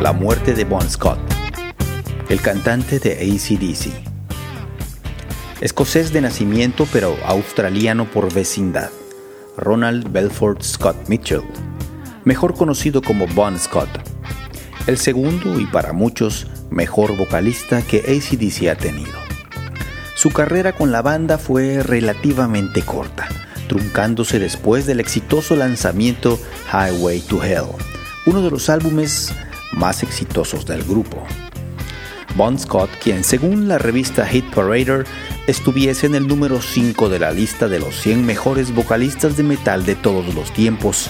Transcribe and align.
La 0.00 0.12
muerte 0.12 0.52
de 0.52 0.64
Bon 0.64 0.88
Scott, 0.88 1.18
el 2.28 2.42
cantante 2.42 2.98
de 2.98 3.12
ACDC. 3.12 3.92
Escocés 5.62 6.12
de 6.12 6.20
nacimiento 6.20 6.86
pero 6.92 7.16
australiano 7.24 8.04
por 8.04 8.32
vecindad, 8.32 8.90
Ronald 9.56 10.12
Belford 10.12 10.62
Scott 10.62 11.08
Mitchell, 11.08 11.42
mejor 12.24 12.54
conocido 12.54 13.00
como 13.00 13.26
Bon 13.28 13.58
Scott, 13.58 13.88
el 14.86 14.98
segundo 14.98 15.58
y 15.58 15.64
para 15.64 15.94
muchos 15.94 16.46
mejor 16.70 17.16
vocalista 17.16 17.80
que 17.80 18.00
ACDC 18.00 18.68
ha 18.68 18.76
tenido. 18.76 19.18
Su 20.14 20.30
carrera 20.30 20.74
con 20.74 20.92
la 20.92 21.00
banda 21.00 21.38
fue 21.38 21.82
relativamente 21.82 22.82
corta, 22.82 23.28
truncándose 23.66 24.38
después 24.38 24.84
del 24.84 25.00
exitoso 25.00 25.56
lanzamiento 25.56 26.38
Highway 26.70 27.20
to 27.20 27.42
Hell, 27.42 27.64
uno 28.26 28.42
de 28.42 28.50
los 28.50 28.68
álbumes 28.68 29.32
más 29.72 30.02
exitosos 30.02 30.66
del 30.66 30.82
grupo. 30.84 31.24
Bon 32.36 32.58
Scott, 32.58 32.90
quien 33.02 33.24
según 33.24 33.66
la 33.66 33.78
revista 33.78 34.26
Hit 34.26 34.44
Parader 34.54 35.06
estuviese 35.46 36.06
en 36.06 36.14
el 36.14 36.26
número 36.26 36.60
5 36.60 37.08
de 37.08 37.18
la 37.18 37.30
lista 37.30 37.66
de 37.66 37.78
los 37.78 37.98
100 38.00 38.26
mejores 38.26 38.74
vocalistas 38.74 39.38
de 39.38 39.42
metal 39.42 39.86
de 39.86 39.94
todos 39.94 40.34
los 40.34 40.52
tiempos, 40.52 41.08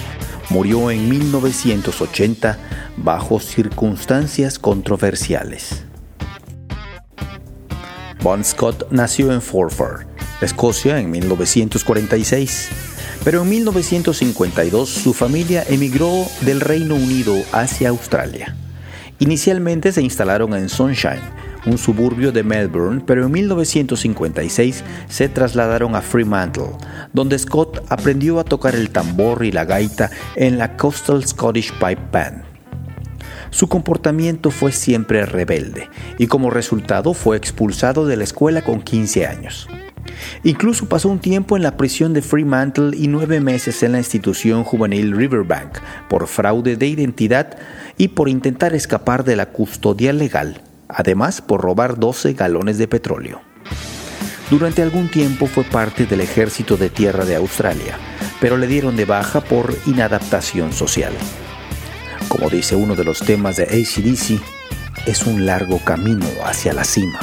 murió 0.49 0.89
en 0.89 1.09
1980 1.09 2.57
bajo 2.95 3.39
circunstancias 3.41 4.57
controversiales. 4.57 5.83
Bon 8.23 8.43
Scott 8.43 8.87
nació 8.89 9.33
en 9.33 9.41
Forfar, 9.41 10.07
Escocia, 10.41 10.99
en 10.99 11.11
1946, 11.11 12.69
pero 13.23 13.41
en 13.41 13.49
1952 13.49 14.89
su 14.89 15.13
familia 15.13 15.63
emigró 15.67 16.25
del 16.41 16.61
Reino 16.61 16.95
Unido 16.95 17.35
hacia 17.51 17.89
Australia. 17.89 18.55
Inicialmente 19.19 19.91
se 19.91 20.01
instalaron 20.01 20.53
en 20.53 20.69
Sunshine, 20.69 21.21
un 21.65 21.77
suburbio 21.77 22.31
de 22.31 22.43
Melbourne, 22.43 23.01
pero 23.05 23.25
en 23.25 23.31
1956 23.31 24.83
se 25.09 25.29
trasladaron 25.29 25.95
a 25.95 26.01
Fremantle, 26.01 26.71
donde 27.13 27.37
Scott 27.39 27.83
aprendió 27.89 28.39
a 28.39 28.43
tocar 28.43 28.75
el 28.75 28.89
tambor 28.89 29.43
y 29.43 29.51
la 29.51 29.65
gaita 29.65 30.11
en 30.35 30.57
la 30.57 30.77
Coastal 30.77 31.25
Scottish 31.25 31.73
Pipe 31.73 32.01
Band. 32.11 32.43
Su 33.49 33.67
comportamiento 33.67 34.51
fue 34.51 34.71
siempre 34.71 35.25
rebelde 35.25 35.89
y 36.17 36.27
como 36.27 36.49
resultado 36.49 37.13
fue 37.13 37.37
expulsado 37.37 38.05
de 38.05 38.17
la 38.17 38.23
escuela 38.23 38.61
con 38.61 38.81
15 38.81 39.25
años. 39.25 39.67
Incluso 40.43 40.87
pasó 40.87 41.09
un 41.09 41.19
tiempo 41.19 41.57
en 41.57 41.63
la 41.63 41.77
prisión 41.77 42.13
de 42.13 42.21
Fremantle 42.21 42.95
y 42.95 43.07
nueve 43.07 43.39
meses 43.39 43.83
en 43.83 43.93
la 43.93 43.97
institución 43.97 44.63
juvenil 44.63 45.15
Riverbank 45.15 45.79
por 46.09 46.27
fraude 46.27 46.75
de 46.75 46.87
identidad 46.87 47.57
y 47.97 48.09
por 48.09 48.29
intentar 48.29 48.73
escapar 48.73 49.23
de 49.23 49.35
la 49.35 49.47
custodia 49.47 50.13
legal, 50.13 50.61
además 50.87 51.41
por 51.41 51.61
robar 51.61 51.97
12 51.99 52.33
galones 52.33 52.77
de 52.77 52.87
petróleo. 52.87 53.41
Durante 54.49 54.81
algún 54.81 55.09
tiempo 55.09 55.45
fue 55.47 55.65
parte 55.65 56.05
del 56.05 56.21
ejército 56.21 56.77
de 56.77 56.89
tierra 56.89 57.25
de 57.25 57.35
Australia, 57.35 57.97
pero 58.39 58.55
le 58.55 58.67
dieron 58.67 58.95
de 58.95 59.03
baja 59.03 59.41
por 59.41 59.75
inadaptación 59.85 60.71
social. 60.71 61.11
Como 62.29 62.49
dice 62.49 62.75
uno 62.75 62.95
de 62.95 63.03
los 63.03 63.19
temas 63.19 63.57
de 63.57 63.63
ACDC, 63.63 64.41
es 65.05 65.25
un 65.25 65.45
largo 65.45 65.79
camino 65.79 66.25
hacia 66.45 66.73
la 66.73 66.83
cima. 66.83 67.19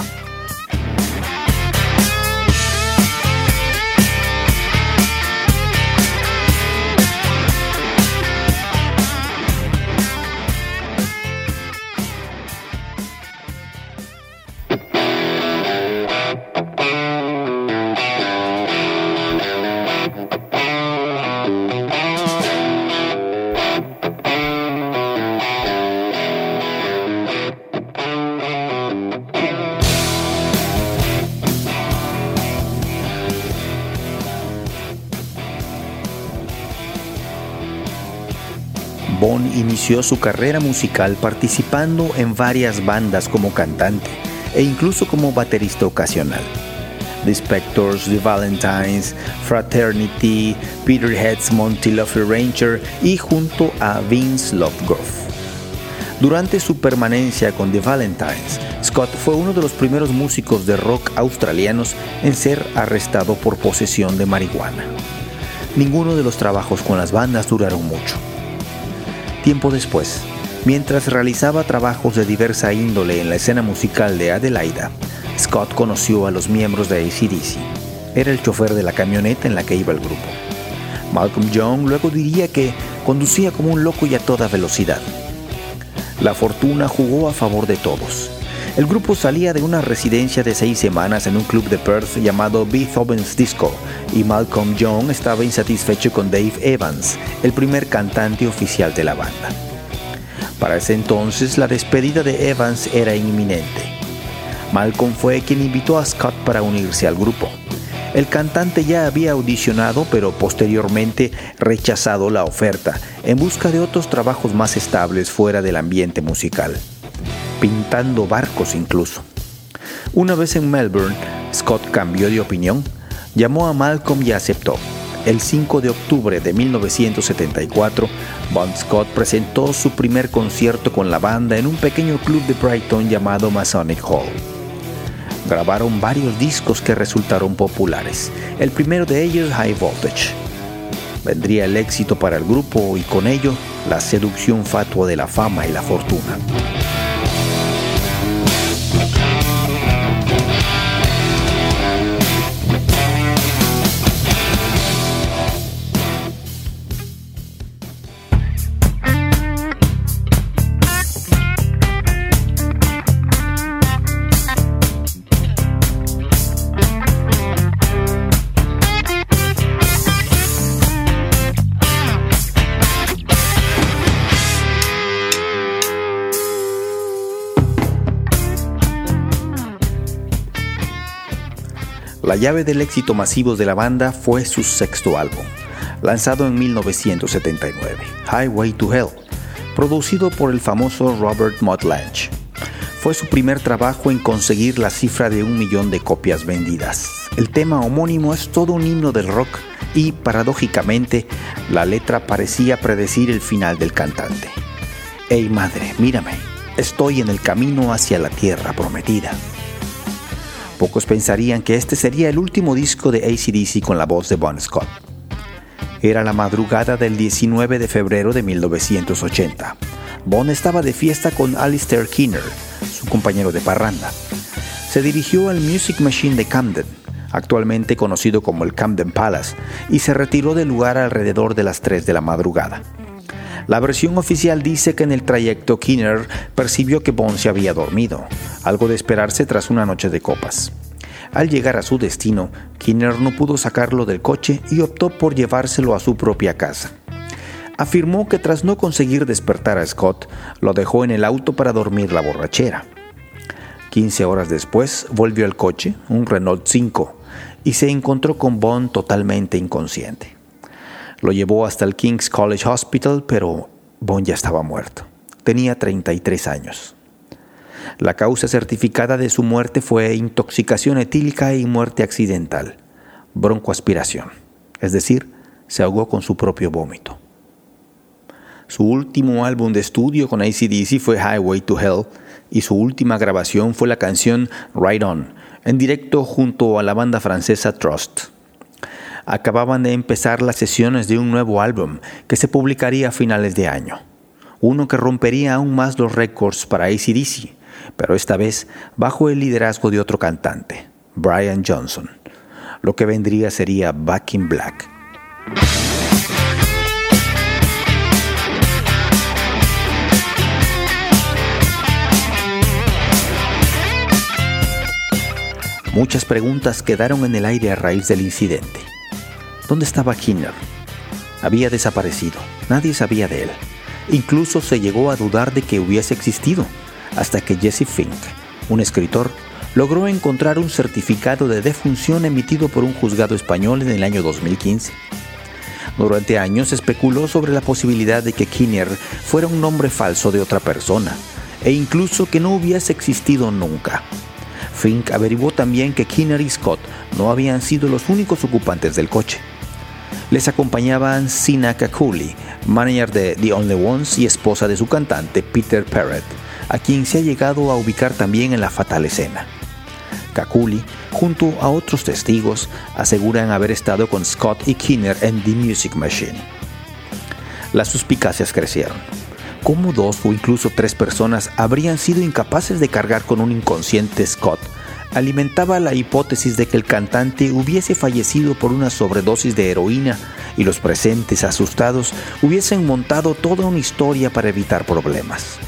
Bon 39.21 39.47
inició 39.57 40.03
su 40.03 40.19
carrera 40.19 40.61
musical 40.61 41.17
participando 41.21 42.11
en 42.17 42.35
varias 42.35 42.85
bandas 42.85 43.29
como 43.29 43.53
cantante 43.53 44.11
e 44.55 44.63
incluso 44.63 45.07
como 45.07 45.33
baterista 45.33 45.87
ocasional. 45.87 46.43
The 47.25 47.35
Spectors, 47.35 48.05
The 48.05 48.19
Valentines, 48.19 49.15
Fraternity, 49.47 50.57
Peterheads, 50.85 51.53
Monty 51.53 51.93
Luffy 51.93 52.21
Ranger 52.21 52.83
y 53.03 53.17
junto 53.17 53.73
a 53.81 54.01
Vince 54.01 54.55
Lovegrove. 54.55 55.25
Durante 56.21 56.61
su 56.61 56.79
permanencia 56.79 57.53
con 57.53 57.73
The 57.73 57.81
Valentines, 57.81 58.61
Scott 58.83 59.11
fue 59.11 59.35
uno 59.35 59.53
de 59.53 59.63
los 59.63 59.73
primeros 59.73 60.11
músicos 60.11 60.67
de 60.67 60.77
rock 60.77 61.11
australianos 61.17 61.95
en 62.23 62.35
ser 62.35 62.65
arrestado 62.75 63.35
por 63.35 63.57
posesión 63.57 64.19
de 64.19 64.27
marihuana. 64.27 64.85
Ninguno 65.77 66.15
de 66.15 66.23
los 66.23 66.37
trabajos 66.37 66.83
con 66.83 66.99
las 66.99 67.11
bandas 67.11 67.49
duraron 67.49 67.87
mucho. 67.87 68.17
Tiempo 69.45 69.71
después, 69.71 70.23
mientras 70.65 71.09
realizaba 71.09 71.65
trabajos 71.65 72.15
de 72.17 72.25
diversa 72.25 72.73
índole 72.73 73.21
en 73.21 73.29
la 73.29 73.37
escena 73.37 73.61
musical 73.61 74.17
de 74.17 74.33
Adelaida, 74.33 74.91
Scott 75.39 75.75
conoció 75.75 76.27
a 76.27 76.31
los 76.31 76.49
miembros 76.49 76.89
de 76.89 77.05
ACDC. 77.05 77.59
Era 78.17 78.33
el 78.33 78.41
chofer 78.41 78.73
de 78.73 78.83
la 78.83 78.93
camioneta 78.93 79.47
en 79.47 79.55
la 79.55 79.63
que 79.63 79.77
iba 79.77 79.93
el 79.93 80.01
grupo. 80.01 80.25
Malcolm 81.13 81.51
Young 81.51 81.87
luego 81.87 82.09
diría 82.09 82.49
que 82.49 82.73
conducía 83.05 83.51
como 83.51 83.71
un 83.71 83.85
loco 83.85 84.07
y 84.07 84.15
a 84.15 84.19
toda 84.19 84.49
velocidad. 84.49 85.03
La 86.23 86.33
fortuna 86.33 86.89
jugó 86.89 87.29
a 87.29 87.35
favor 87.35 87.67
de 87.67 87.77
todos. 87.77 88.31
El 88.77 88.87
grupo 88.87 89.15
salía 89.15 89.53
de 89.53 89.63
una 89.63 89.81
residencia 89.81 90.43
de 90.43 90.53
seis 90.53 90.81
semanas 90.81 91.29
en 91.29 91.37
un 91.37 91.45
club 91.45 91.69
de 91.69 91.79
Perth 91.79 92.17
llamado 92.17 92.67
Beethoven's 92.67 93.37
Disco 93.37 93.73
y 94.13 94.25
Malcolm 94.25 94.75
Young 94.75 95.11
estaba 95.11 95.45
insatisfecho 95.45 96.11
con 96.11 96.29
Dave 96.29 96.55
Evans, 96.61 97.17
el 97.45 97.53
primer 97.53 97.87
cantante 97.87 98.49
oficial 98.49 98.93
de 98.93 99.05
la 99.05 99.15
banda. 99.15 99.51
Para 100.59 100.77
ese 100.77 100.93
entonces 100.93 101.57
la 101.57 101.69
despedida 101.69 102.25
de 102.25 102.51
Evans 102.51 102.93
era 102.93 103.15
inminente. 103.15 103.83
Malcolm 104.73 105.13
fue 105.13 105.41
quien 105.41 105.63
invitó 105.63 105.97
a 105.97 106.05
Scott 106.05 106.35
para 106.45 106.63
unirse 106.63 107.07
al 107.07 107.15
grupo. 107.15 107.49
El 108.13 108.27
cantante 108.27 108.85
ya 108.85 109.07
había 109.07 109.33
audicionado 109.33 110.05
pero 110.11 110.33
posteriormente 110.33 111.31
rechazado 111.61 112.29
la 112.29 112.43
oferta 112.43 112.99
en 113.23 113.39
busca 113.39 113.71
de 113.71 113.79
otros 113.79 114.11
trabajos 114.11 114.53
más 114.53 114.77
estables 114.77 115.31
fuera 115.31 115.63
del 115.63 115.77
ambiente 115.77 116.23
musical 116.23 116.77
pintando 117.61 118.27
barcos 118.27 118.75
incluso. 118.75 119.23
Una 120.13 120.35
vez 120.35 120.57
en 120.57 120.71
Melbourne, 120.71 121.17
Scott 121.53 121.91
cambió 121.91 122.31
de 122.31 122.41
opinión, 122.41 122.85
llamó 123.35 123.67
a 123.67 123.73
Malcolm 123.73 124.23
y 124.23 124.33
aceptó. 124.33 124.77
El 125.27 125.41
5 125.41 125.81
de 125.81 125.89
octubre 125.89 126.41
de 126.41 126.53
1974, 126.53 128.09
Bon 128.53 128.71
Scott 128.77 129.09
presentó 129.09 129.73
su 129.73 129.91
primer 129.91 130.31
concierto 130.31 130.93
con 130.93 131.11
la 131.11 131.19
banda 131.19 131.57
en 131.57 131.67
un 131.67 131.77
pequeño 131.77 132.19
club 132.19 132.43
de 132.47 132.53
Brighton 132.55 133.09
llamado 133.09 133.51
Masonic 133.51 134.05
Hall. 134.05 134.29
Grabaron 135.49 136.01
varios 136.01 136.39
discos 136.39 136.81
que 136.83 136.95
resultaron 136.95 137.55
populares, 137.55 138.31
el 138.59 138.71
primero 138.71 139.07
de 139.07 139.23
ellos 139.23 139.51
High 139.53 139.75
Voltage. 139.75 140.35
Vendría 141.25 141.65
el 141.65 141.77
éxito 141.79 142.19
para 142.19 142.37
el 142.37 142.45
grupo 142.45 142.97
y 142.99 143.01
con 143.01 143.27
ello 143.27 143.55
la 143.89 144.01
seducción 144.01 144.65
fatua 144.67 145.07
de 145.07 145.17
la 145.17 145.27
fama 145.27 145.67
y 145.67 145.73
la 145.73 145.83
fortuna. 145.83 146.39
La 182.35 182.41
llave 182.41 182.65
del 182.65 182.81
éxito 182.81 183.15
masivo 183.15 183.55
de 183.55 183.65
la 183.65 183.75
banda 183.75 184.11
fue 184.11 184.45
su 184.45 184.65
sexto 184.65 185.17
álbum, 185.17 185.45
lanzado 186.03 186.49
en 186.49 186.57
1979, 186.59 187.97
Highway 188.27 188.73
to 188.73 188.93
Hell, 188.93 189.07
producido 189.77 190.31
por 190.31 190.51
el 190.51 190.59
famoso 190.59 191.17
Robert 191.21 191.61
Motlange. 191.61 192.31
Fue 193.01 193.15
su 193.15 193.27
primer 193.27 193.61
trabajo 193.61 194.11
en 194.11 194.19
conseguir 194.19 194.81
la 194.81 194.91
cifra 194.91 195.31
de 195.31 195.45
un 195.45 195.57
millón 195.57 195.93
de 195.93 196.01
copias 196.01 196.45
vendidas. 196.45 197.09
El 197.37 197.51
tema 197.51 197.81
homónimo 197.81 198.35
es 198.35 198.49
todo 198.49 198.73
un 198.73 198.85
himno 198.85 199.13
del 199.13 199.29
rock 199.29 199.61
y, 199.95 200.11
paradójicamente, 200.11 201.29
la 201.71 201.87
letra 201.87 202.27
parecía 202.27 202.81
predecir 202.81 203.31
el 203.31 203.43
final 203.43 203.79
del 203.79 203.93
cantante. 203.93 204.49
Hey 205.31 205.49
madre, 205.49 205.95
mírame, 206.01 206.33
estoy 206.77 207.21
en 207.21 207.29
el 207.29 207.41
camino 207.41 207.93
hacia 207.93 208.19
la 208.19 208.31
tierra 208.31 208.73
prometida. 208.73 209.31
Pocos 210.85 211.07
pensarían 211.07 211.63
que 211.63 211.77
este 211.77 211.97
sería 211.97 212.29
el 212.29 212.39
último 212.39 212.75
disco 212.75 213.11
de 213.11 213.21
ACDC 213.21 213.83
con 213.83 213.97
la 213.97 214.05
voz 214.05 214.29
de 214.29 214.37
Bon 214.37 214.61
Scott. 214.61 214.87
Era 216.03 216.23
la 216.23 216.35
madrugada 216.35 216.99
del 216.99 217.17
19 217.17 217.79
de 217.79 217.89
febrero 217.89 218.35
de 218.35 218.43
1980. 218.43 219.77
Bon 220.27 220.51
estaba 220.51 220.83
de 220.83 220.93
fiesta 220.93 221.31
con 221.31 221.57
Alistair 221.57 222.07
Kinner, 222.07 222.43
su 222.93 223.07
compañero 223.07 223.51
de 223.51 223.63
parranda. 223.63 224.11
Se 224.91 225.01
dirigió 225.01 225.49
al 225.49 225.63
Music 225.63 226.01
Machine 226.01 226.37
de 226.37 226.45
Camden, 226.45 226.85
actualmente 227.33 227.97
conocido 227.97 228.43
como 228.43 228.65
el 228.65 228.75
Camden 228.75 229.11
Palace, 229.11 229.57
y 229.89 230.01
se 230.01 230.13
retiró 230.13 230.53
del 230.53 230.69
lugar 230.69 230.99
alrededor 230.99 231.55
de 231.55 231.65
las 231.65 231.81
3 231.81 232.05
de 232.05 232.13
la 232.13 232.21
madrugada. 232.21 232.83
La 233.67 233.81
versión 233.81 234.19
oficial 234.19 234.63
dice 234.63 234.95
que 234.95 235.05
en 235.05 235.13
el 235.13 235.23
trayecto 235.23 235.81
Kinner 235.81 236.29
percibió 236.55 237.03
que 237.03 237.13
Bond 237.13 237.39
se 237.39 237.49
había 237.49 237.73
dormido, 237.73 238.27
algo 238.63 238.89
de 238.89 238.95
esperarse 238.95 239.47
tras 239.47 239.71
una 239.71 239.87
noche 239.87 240.11
de 240.11 240.21
copas. 240.21 240.73
Al 241.33 241.49
llegar 241.49 241.77
a 241.77 241.83
su 241.83 241.99
destino, 241.99 242.51
Kinner 242.79 243.19
no 243.21 243.35
pudo 243.35 243.57
sacarlo 243.57 244.05
del 244.05 244.21
coche 244.21 244.61
y 244.71 244.81
optó 244.81 245.09
por 245.09 245.35
llevárselo 245.35 245.95
a 245.95 246.01
su 246.01 246.17
propia 246.17 246.57
casa. 246.59 246.93
Afirmó 247.79 248.29
que 248.29 248.39
tras 248.39 248.65
no 248.65 248.77
conseguir 248.77 249.27
despertar 249.27 249.79
a 249.79 249.87
Scott, 249.87 250.29
lo 250.61 250.75
dejó 250.75 251.03
en 251.03 251.11
el 251.11 251.25
auto 251.25 251.55
para 251.55 251.73
dormir 251.73 252.13
la 252.13 252.21
borrachera. 252.21 252.85
15 253.91 254.25
horas 254.27 254.49
después 254.49 255.07
volvió 255.11 255.45
al 255.45 255.57
coche, 255.57 255.95
un 256.09 256.27
Renault 256.27 256.67
5, 256.67 257.17
y 257.65 257.73
se 257.73 257.89
encontró 257.89 258.37
con 258.37 258.61
Bond 258.61 258.93
totalmente 258.93 259.57
inconsciente. 259.57 260.34
Lo 261.21 261.33
llevó 261.33 261.67
hasta 261.67 261.85
el 261.85 261.97
King's 261.97 262.29
College 262.29 262.69
Hospital, 262.69 263.25
pero 263.27 263.69
Bond 264.01 264.27
ya 264.27 264.35
estaba 264.35 264.63
muerto. 264.63 265.07
Tenía 265.43 265.79
33 265.79 266.47
años. 266.47 266.95
La 267.99 268.15
causa 268.15 268.49
certificada 268.49 269.17
de 269.17 269.31
su 269.31 269.43
muerte 269.43 269.81
fue 269.81 270.15
intoxicación 270.15 270.99
etílica 270.99 271.55
y 271.55 271.67
muerte 271.67 272.03
accidental, 272.03 272.77
broncoaspiración, 273.35 274.31
es 274.81 274.93
decir, 274.93 275.31
se 275.67 275.83
ahogó 275.83 276.09
con 276.09 276.23
su 276.23 276.37
propio 276.37 276.71
vómito. 276.71 277.19
Su 278.67 278.85
último 278.85 279.45
álbum 279.45 279.73
de 279.73 279.81
estudio 279.81 280.29
con 280.29 280.41
ACDC 280.41 280.99
fue 280.99 281.19
Highway 281.19 281.61
to 281.61 281.79
Hell 281.79 282.07
y 282.51 282.63
su 282.63 282.75
última 282.75 283.19
grabación 283.19 283.75
fue 283.75 283.89
la 283.89 283.97
canción 283.97 284.49
Ride 284.75 285.05
On, 285.05 285.35
en 285.65 285.79
directo 285.79 286.25
junto 286.25 286.79
a 286.79 286.83
la 286.83 286.95
banda 286.95 287.21
francesa 287.21 287.73
Trust 287.73 288.34
acababan 289.27 289.83
de 289.83 289.93
empezar 289.93 290.43
las 290.43 290.57
sesiones 290.57 291.09
de 291.09 291.19
un 291.19 291.31
nuevo 291.31 291.61
álbum 291.61 291.99
que 292.27 292.37
se 292.37 292.49
publicaría 292.49 293.09
a 293.09 293.13
finales 293.13 293.55
de 293.55 293.69
año. 293.69 294.01
Uno 294.61 294.89
que 294.89 294.97
rompería 294.97 295.55
aún 295.55 295.75
más 295.75 295.99
los 295.99 296.15
récords 296.15 296.67
para 296.67 296.87
ACDC, 296.87 297.55
pero 297.97 298.15
esta 298.15 298.37
vez 298.37 298.67
bajo 298.97 299.29
el 299.29 299.41
liderazgo 299.41 299.91
de 299.91 300.01
otro 300.01 300.19
cantante, 300.19 300.89
Brian 301.15 301.63
Johnson. 301.67 302.11
Lo 302.83 302.97
que 302.97 303.07
vendría 303.07 303.51
sería 303.51 303.93
Back 303.93 304.35
in 304.35 304.49
Black. 304.49 304.89
Muchas 315.95 316.25
preguntas 316.25 316.83
quedaron 316.83 317.25
en 317.25 317.37
el 317.37 317.45
aire 317.45 317.71
a 317.71 317.77
raíz 317.77 318.09
del 318.09 318.21
incidente. 318.21 318.94
¿Dónde 319.69 319.87
estaba 319.87 320.15
Kinner? 320.15 320.53
Había 321.41 321.71
desaparecido. 321.71 322.39
Nadie 322.69 322.93
sabía 322.93 323.29
de 323.29 323.45
él. 323.45 323.51
Incluso 324.11 324.61
se 324.61 324.79
llegó 324.79 325.11
a 325.11 325.17
dudar 325.17 325.55
de 325.55 325.63
que 325.63 325.81
hubiese 325.81 326.13
existido, 326.13 326.67
hasta 327.17 327.41
que 327.41 327.57
Jesse 327.57 327.89
Fink, 327.89 328.13
un 328.69 328.81
escritor, 328.81 329.31
logró 329.75 330.07
encontrar 330.07 330.59
un 330.59 330.69
certificado 330.69 331.49
de 331.49 331.63
defunción 331.63 332.27
emitido 332.27 332.69
por 332.69 332.85
un 332.85 332.93
juzgado 332.93 333.35
español 333.35 333.81
en 333.81 333.89
el 333.89 334.03
año 334.03 334.23
2015. 334.23 334.93
Durante 335.97 336.39
años 336.39 336.73
especuló 336.73 337.27
sobre 337.27 337.53
la 337.53 337.61
posibilidad 337.63 338.23
de 338.23 338.35
que 338.35 338.47
Kinner 338.47 338.89
fuera 338.89 339.47
un 339.47 339.61
nombre 339.61 339.89
falso 339.89 340.31
de 340.31 340.41
otra 340.41 340.61
persona, 340.61 341.17
e 341.65 341.73
incluso 341.73 342.27
que 342.27 342.41
no 342.41 342.55
hubiese 342.55 342.93
existido 342.93 343.51
nunca. 343.51 344.03
Fink 344.75 345.13
averiguó 345.13 345.51
también 345.51 345.95
que 345.95 346.05
Kinner 346.05 346.41
y 346.41 346.51
Scott 346.51 346.81
no 347.17 347.31
habían 347.31 347.63
sido 347.63 347.89
los 347.89 348.09
únicos 348.11 348.45
ocupantes 348.45 348.97
del 348.97 349.09
coche. 349.09 349.39
Les 350.31 350.49
acompañaban 350.49 351.29
Sina 351.29 351.75
Kakuli, 351.77 352.35
manager 352.67 353.13
de 353.13 353.37
The 353.37 353.53
Only 353.53 353.75
Ones 353.75 354.19
y 354.19 354.27
esposa 354.27 354.67
de 354.69 354.77
su 354.77 354.87
cantante 354.87 355.43
Peter 355.43 355.85
Parrott, 355.85 356.25
a 356.69 356.79
quien 356.79 357.07
se 357.07 357.19
ha 357.19 357.21
llegado 357.21 357.71
a 357.71 357.77
ubicar 357.77 358.13
también 358.13 358.53
en 358.53 358.61
la 358.61 358.71
fatal 358.71 359.05
escena. 359.05 359.47
Kakuli, 360.33 360.83
junto 361.13 361.55
a 361.61 361.69
otros 361.69 362.05
testigos, 362.05 362.69
aseguran 362.97 363.51
haber 363.51 363.71
estado 363.71 364.09
con 364.09 364.25
Scott 364.25 364.67
y 364.67 364.75
Kinner 364.75 365.17
en 365.21 365.43
The 365.43 365.51
Music 365.51 365.95
Machine. 365.95 366.41
Las 367.73 367.89
suspicacias 367.89 368.53
crecieron. 368.53 368.97
¿Cómo 369.63 369.93
dos 369.93 370.19
o 370.25 370.33
incluso 370.33 370.71
tres 370.75 370.95
personas 370.95 371.51
habrían 371.57 371.99
sido 371.99 372.23
incapaces 372.23 372.81
de 372.81 372.89
cargar 372.89 373.23
con 373.23 373.41
un 373.41 373.53
inconsciente 373.53 374.27
Scott 374.27 374.61
alimentaba 375.15 375.81
la 375.81 375.95
hipótesis 375.95 376.57
de 376.57 376.67
que 376.67 376.77
el 376.77 376.85
cantante 376.85 377.53
hubiese 377.53 377.95
fallecido 377.95 378.55
por 378.55 378.73
una 378.73 378.91
sobredosis 378.91 379.57
de 379.57 379.71
heroína 379.71 380.19
y 380.57 380.65
los 380.65 380.81
presentes, 380.81 381.45
asustados, 381.45 382.13
hubiesen 382.43 382.87
montado 382.87 383.35
toda 383.35 383.67
una 383.67 383.79
historia 383.79 384.31
para 384.31 384.49
evitar 384.49 384.85
problemas. 384.85 385.59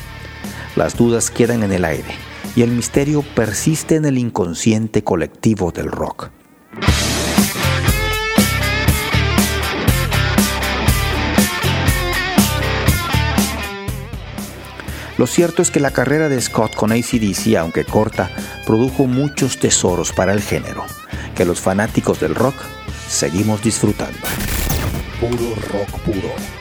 Las 0.75 0.96
dudas 0.96 1.31
quedan 1.31 1.62
en 1.62 1.72
el 1.72 1.84
aire 1.84 2.14
y 2.54 2.62
el 2.62 2.70
misterio 2.70 3.22
persiste 3.34 3.96
en 3.96 4.04
el 4.04 4.19
inconsciente 4.19 5.02
colectivo 5.02 5.72
del 5.72 5.90
rock. 5.90 6.31
Lo 15.19 15.27
cierto 15.27 15.63
es 15.63 15.70
que 15.70 15.81
la 15.81 15.93
carrera 15.93 16.29
de 16.29 16.41
Scott 16.41 16.75
con 16.75 16.93
ACDC, 16.93 17.56
aunque 17.58 17.85
corta, 17.85 18.31
produjo 18.67 19.06
muchos 19.06 19.58
tesoros 19.58 20.13
para 20.13 20.32
el 20.32 20.43
género, 20.43 20.85
que 21.35 21.46
los 21.46 21.61
fanáticos 21.61 22.20
del 22.20 22.35
rock 22.35 22.56
seguimos 23.08 23.63
disfrutando. 23.63 24.19
Puro 25.19 25.55
rock 25.73 26.01
puro. 26.01 26.56